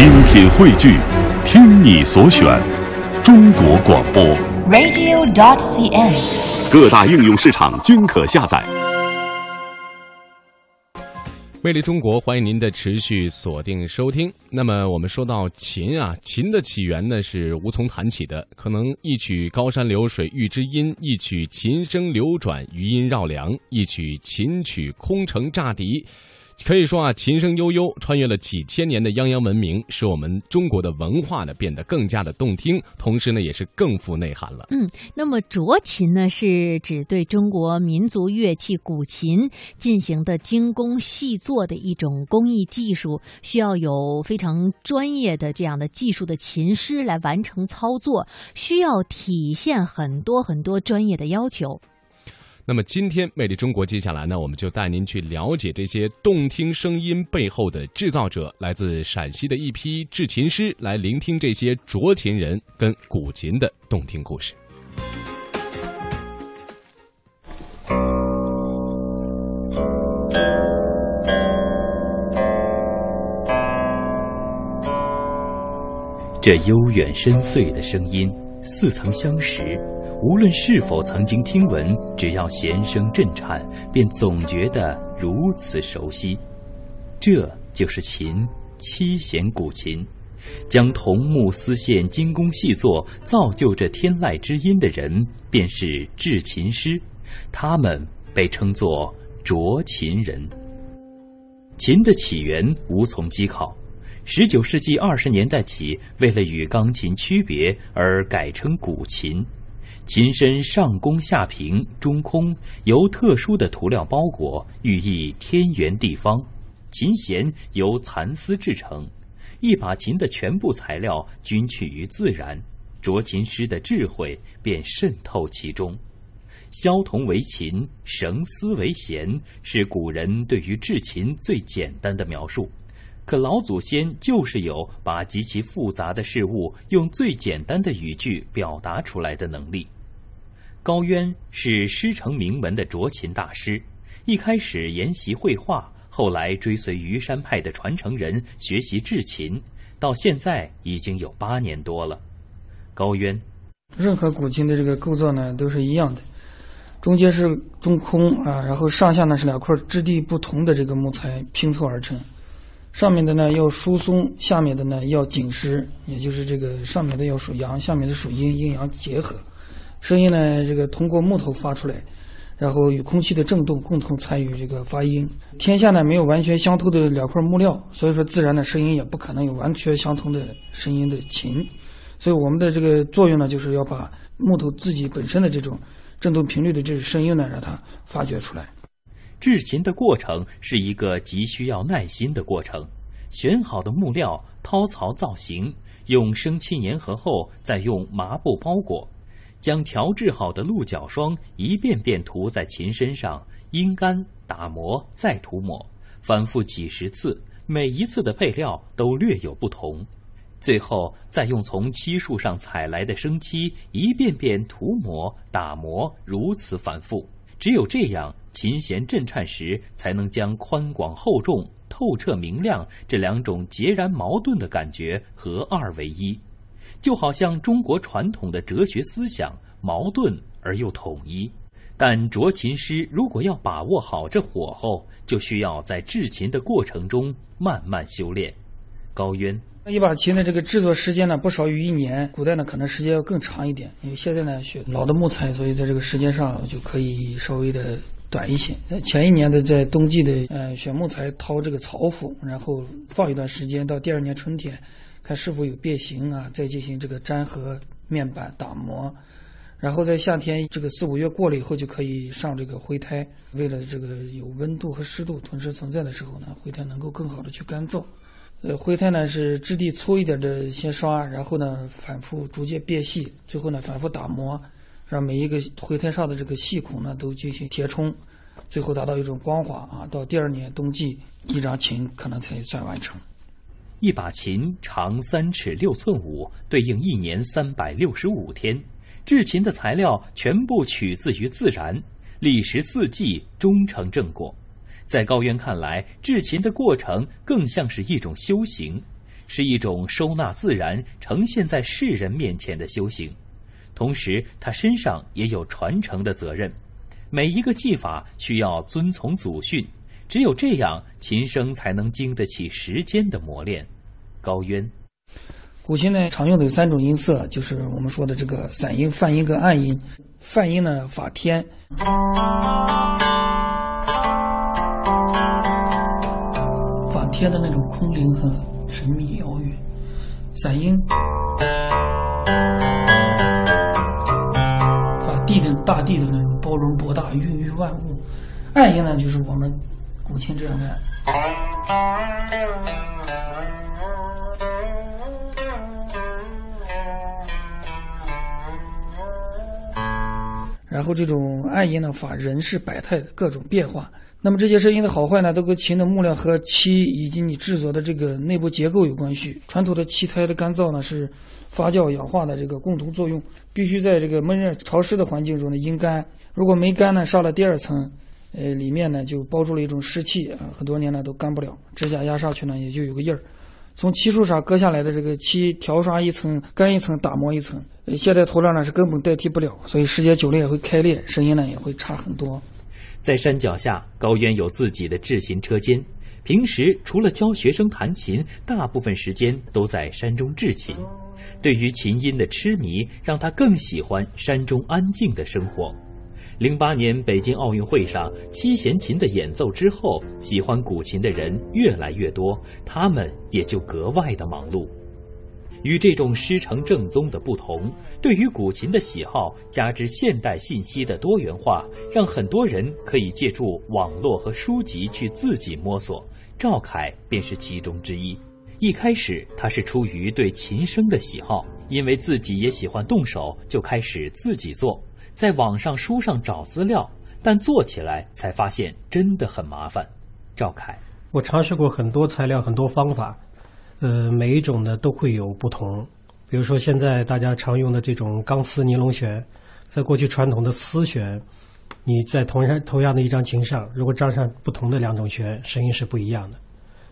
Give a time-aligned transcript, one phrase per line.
[0.00, 0.96] 精品汇聚，
[1.44, 2.58] 听你所选，
[3.22, 4.24] 中国广播。
[4.70, 6.72] radio.cn。
[6.72, 8.64] 各大应用市场均可下载。
[11.62, 14.32] 魅力中国，欢迎您的持续锁定收听。
[14.48, 26.06] 那么，我们说到琴啊，琴的起源呢是无从谈起的，可能一曲高山流水遇知音，一曲琴声流转余音绕梁，一曲琴曲空城乍敌。
[26.64, 34.66] 可以说啊，琴声悠悠，穿越了几千年的泱泱文明，使我们中国的文化呢变得更加的动听，同时呢也是更富内涵了。
[34.70, 51.80] 嗯，那么斲琴呢，是指对中国民族乐器古琴进行的精工细作的一种工艺技术，需要有非常专业的这样的技术的琴师来完成操作，需要体现很多很多专业的要求。
[52.66, 64.54] 那么今天魅力中国，接下来呢，我们就带您去了解这些动听声音背后的制造者，来自陕西的一批制琴师，来聆听这些斲琴人跟古琴的动听故事。
[76.40, 79.89] 这悠远深邃的声音，似曾相识。
[80.22, 86.38] 无论是否曾经听闻，只要弦声震颤，便总觉得如此熟悉。
[87.18, 88.46] 这就是琴，
[88.78, 90.06] 七弦古琴，
[90.68, 97.00] 将桐木丝线精工细作，造就这天籁之音的人，便是制琴师。
[97.50, 100.46] 他们被称作斲琴人。
[101.78, 103.74] 琴的起源无从稽考。
[104.26, 109.42] 十九世纪二十年代起，为了与钢琴区别而改称古琴。
[110.10, 116.44] 琴身上弓下平，中空，由特殊的涂料包裹，寓意天圆地方。
[116.90, 119.08] 琴弦由蚕丝制成，
[119.60, 122.60] 一把琴的全部材料均取于自然，
[123.00, 125.96] 斲琴师的智慧便渗透其中。
[126.72, 132.68] 削铜为琴，绳丝为弦，是古人对于制琴最简单的描述。
[133.24, 139.86] 可老祖先就是有把极其复杂的事物用最简单的语句表达出来的能力。
[140.82, 143.80] 高渊是师承名门的斲琴大师，
[144.24, 149.60] 一开始研习绘画，后来追随虞山派的传承人学习制琴，
[149.98, 152.18] 到现在已经有八年多了。
[152.94, 153.38] 高渊，
[153.94, 156.22] 任何古琴的这个构造呢都是一样的，
[157.02, 157.46] 中间是
[157.82, 162.18] 中空啊，然后上下呢是两块质地不同的这个木材拼凑而成。
[162.94, 169.36] 上面的呢要疏松，下面的呢要紧实，也就是这个上面的要属阳，下面的属阴，阴阳结合。
[170.00, 171.94] 声音呢，这个通过木头发出来，
[172.56, 175.28] 然后与空气的振动共同参与这个发音。
[175.58, 181.66] 天下呢没有完全相同的两块木料，所以说自然的声音也不可能有完全相同的声音的琴。
[182.18, 185.78] 所以我们的这个作用呢，就是要把木头自己本身的这种
[186.18, 188.68] 振动频率的这种声音呢，让它发掘出来。
[189.38, 192.86] 制琴的过程是一个极需要耐心的过程。
[193.30, 195.72] 选好的木料，掏槽造型，
[196.06, 199.08] 用生漆粘合后，再用麻布包裹，
[199.60, 205.84] 将调制好的鹿角霜一遍遍涂在琴身上，阴干、打磨，再涂抹，
[206.20, 210.04] 反复几十次，每一次的配料都略有不同。
[210.60, 217.26] 最后再用从漆树上采来的生漆一遍遍涂抹、打磨，如此反复。
[217.58, 226.38] 只有这样，琴弦震颤时，才能将宽广厚重、透彻明亮这两种截然矛盾的感觉合二为一，
[227.00, 231.50] 就好像中国传统的哲学思想矛盾而又统一。
[231.96, 238.52] 但斲琴师如果要把握好这火候，就需要在制琴的过程中慢慢修炼。
[239.12, 239.60] 高渊。
[239.86, 242.28] 一把琴的这个制作时间呢，不少于一年。
[242.32, 247.98] 古代呢，可能时间要更长一点，因为现在呢选老的木材，所以在这个时间上就可以稍微的
[248.28, 248.74] 短一些。
[248.86, 254.78] 在前一年的在冬季的呃选木材掏这个槽斧，然后放一段时间，到第二年春天
[255.22, 257.78] 看是否有变形啊，再进行这个粘合
[258.08, 259.14] 面板打磨。
[259.78, 263.26] 然后在夏天这个四五月过了以后，就可以上这个灰胎。
[263.52, 268.04] 为了这个有温度和湿度同时存在的时候呢，灰胎能够更好的去干燥。
[268.60, 274.60] 呃，灰胎呢是质地粗一点的先刷，然后呢反复逐渐变细，最后呢反复打磨，
[275.08, 278.14] 让每一个灰胎上的这个细孔呢都进行填充，
[278.68, 280.06] 最后达到一种光滑啊。
[280.10, 283.18] 到第二年冬季，一张琴可能才算完成。
[284.00, 288.78] 一把琴长三尺六寸五，对应一年三百六十五天。
[289.24, 292.02] 制琴的材料全部取自于自然，
[292.40, 294.54] 历时四季，终成正果。
[295.04, 299.00] 在高渊看来，制琴的过程更像是一种修行。
[299.52, 303.28] 是一种收纳自然、呈现在世人面前的修行。
[303.96, 306.72] 同时，他身上也有传承的责任。
[307.30, 309.84] 每一个技法需要遵从祖训，
[310.30, 313.84] 只有这样，琴声才能经得起时间的磨练。
[314.40, 314.88] 高渊，
[315.82, 319.98] 古琴呢常用的有三种音色，就是我们说的这个散音、泛音跟暗音。
[320.38, 321.66] 泛音呢法天，
[327.12, 328.48] 法天的那种空灵和
[328.88, 329.72] 神秘遥远；
[330.54, 330.96] 散音。
[335.44, 338.16] 地的大地的那种包容博大、孕育万物，
[338.74, 339.68] 暗音呢，就是我们
[340.30, 340.98] 母亲这样的。
[350.88, 354.10] 然后这种暗音呢，法人是百态各种变化。
[354.42, 359.60] 那么这些声音的好坏呢，都跟琴的木料和漆以及你制作的这个内部结构有关系。
[359.68, 361.28] 传统的漆胎的干燥呢，是
[361.70, 363.40] 发酵氧化的这个共同作用，
[363.72, 366.24] 必须在这个闷热潮湿的环境中呢阴干。
[366.54, 368.10] 如果没干呢，上了第二层，
[368.52, 371.76] 呃，里面呢就包住了一种湿气啊，很多年呢都干不了。
[371.94, 373.40] 指甲压上去呢，也就有个印儿。
[373.94, 377.82] 从漆树上割下来的这个漆，条刷一层，干一层，打磨一层。
[378.16, 382.60] 现在涂料呢是根本代替不了，所以时间久了也会开裂，声音呢也会差很多。
[383.20, 386.02] 在山脚下，高渊有自己的制琴车间。
[386.42, 390.96] 平时除了教学生弹琴，大部分时间都在山中制琴。
[391.60, 395.94] 对于琴音的痴迷，让他更喜欢山中安静的生活。
[396.60, 404.86] 零八年北京奥运会上，七弦琴的演奏之后，喜欢古琴的人越来越多，他们也就格外的忙碌。
[405.84, 407.90] 与这种师承正宗的不同，
[408.20, 416.22] 对于古琴的喜好，加之现代信息的多元化，让很多人可以借助网络和书籍去自己摸索。
[416.58, 418.38] 赵凯便是其中之一。
[418.80, 425.02] 一开始，他是出于对琴声的喜好，因为自己也喜欢动手，就开始自己做，
[425.40, 427.10] 在网上、书上找资料，
[427.42, 430.06] 但做起来才发现真的很麻烦。
[430.54, 430.98] 赵凯，
[431.30, 433.34] 我尝试过很多材料，很多方法。
[434.00, 436.06] 呃，每一种呢都会有不同。
[436.46, 439.42] 比如说，现在大家常用的这种钢丝尼龙弦，
[439.88, 441.40] 在过去传统的丝弦，
[442.04, 446.58] 你在同样同样的一张琴上，如果装上不同的两种弦，声音是不一样的。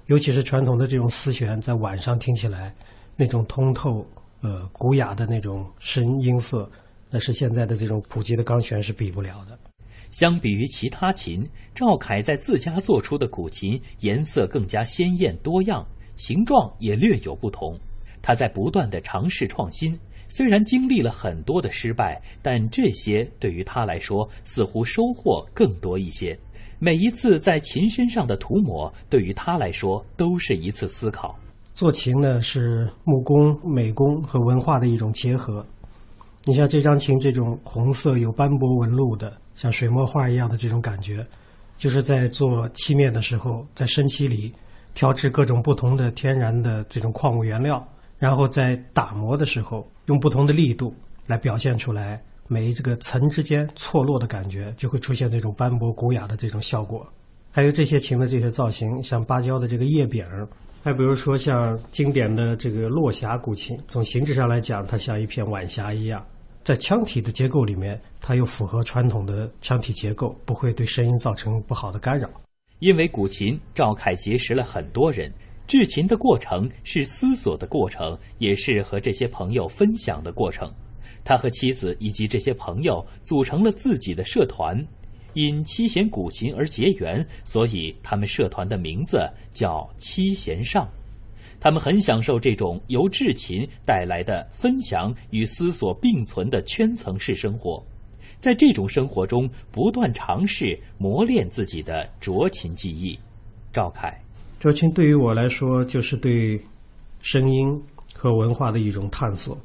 [0.04, 2.74] 尤其是传统的这种丝弦，在晚上听起来，
[3.16, 4.04] 那种通透、
[4.42, 6.70] 呃古雅的那种声音色，
[7.10, 9.58] 那是现在的这种普及的钢弦是比不了的。
[10.10, 15.86] 相比于其他琴，赵凯在自家做出的古琴颜色更加鲜艳多样。
[16.16, 17.78] 形状也略有不同，
[18.20, 19.96] 他在不断的尝试创新。
[20.28, 26.38] 虽然经历了很多的失败，但这些对于他来说似乎收获更多一些。
[26.80, 31.38] 每一次在琴身上的涂抹，对于他来说都是一次思考。
[31.72, 35.64] 做琴呢，是木工、美工和文化的一种结合。
[36.48, 41.24] 你像这张琴，这种红色有斑驳纹路的，像水墨画一样的这种感觉，
[41.76, 44.52] 就是在做漆面的时候，在生漆里。
[44.94, 47.86] 调制各种不同的天然的这种矿物原料，
[48.18, 50.92] 然后在打磨的时候用不同的力度
[51.24, 57.06] 来表现出来，每一这个层之间错落的感觉，就会出现这种斑驳古雅的这种效果。
[57.52, 60.24] 还有这些琴的这些造型，像芭蕉的这个叶柄，
[60.82, 66.24] 还比如说像经典的这个落霞古琴，从形制上来讲，它像一片晚霞一样。
[66.68, 72.28] 在腔体的结构里面，它又符合传统的腔体结构，不会对声音造成不好的干扰。
[72.80, 75.32] 因为古琴，赵凯结识了很多人。
[75.66, 80.70] 制琴的过程是思索的过程，也是和这些朋友分享的过程。
[81.24, 84.76] 他和妻子以及这些朋友组成了自己的社团，
[85.32, 89.18] 因七弦古琴而结缘，所以他们社团的名字
[89.54, 90.86] 叫七弦上。
[91.60, 97.84] 他们很享受这种由制琴带来的分享与思索并存的圈层式生活。
[98.38, 103.18] 在这种生活中，不断尝试磨练自己的酌琴技艺。
[103.72, 104.16] 赵凯，
[104.60, 106.60] 酌琴对于我来说，就是对
[107.20, 107.82] 声音
[108.14, 109.58] 和文化的一种探索。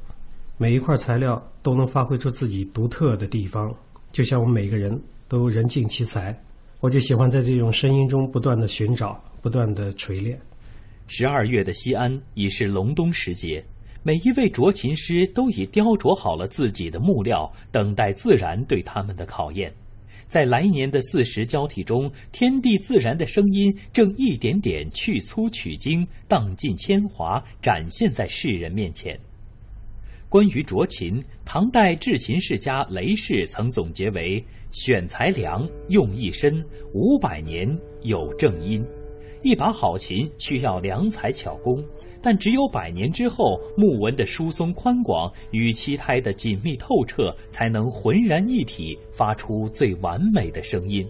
[0.56, 3.72] 每一块材料都能发挥出自己独特的地方，
[4.10, 6.36] 就像我们每个人都人尽其才。
[6.80, 10.38] 我就喜欢在这种声音中不断的寻找，不断的锤炼。
[11.06, 13.64] 十二月的西安已是隆冬时节。
[14.02, 19.72] 每一位琢琴师都已雕琢好了自己的木料，等待自然对他们的考验。
[20.26, 29.18] 在来年的四时交替中，天地自然的声音正一点点去粗取精，荡尽铅华，展现在世人面前。
[30.28, 38.84] 关于琢琴，唐代制琴世家雷氏曾总结为：“选材良，用意深，五百年有正音。”
[39.44, 41.80] 一把好琴需要良才巧工。
[42.20, 51.06] 但只有百年之后，木纹的疏松宽广与漆胎的紧密透彻，才能浑然一体，发出最完美的声音。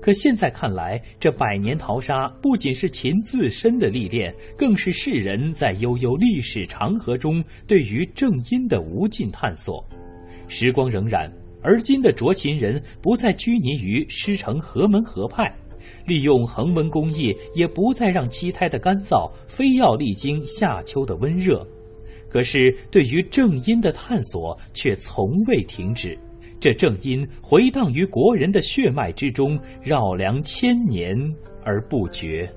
[0.00, 9.84] 可现在看来，这百年淘沙不仅是琴自身的历练，更是世人在悠悠历史长河中对于正音的无尽探索。
[10.48, 11.30] 时光荏苒，
[11.62, 15.54] 而今的斫琴人不再拘泥于师承何门何派，
[16.06, 21.66] 利用恒温工艺，也不再让漆胎的干燥非要历经夏秋的温热。
[22.28, 26.18] 可是，对于正音的探索却从未停止。
[26.58, 31.14] 这正音回荡于国人的血脉之中，绕梁千年
[31.64, 32.48] 而不绝。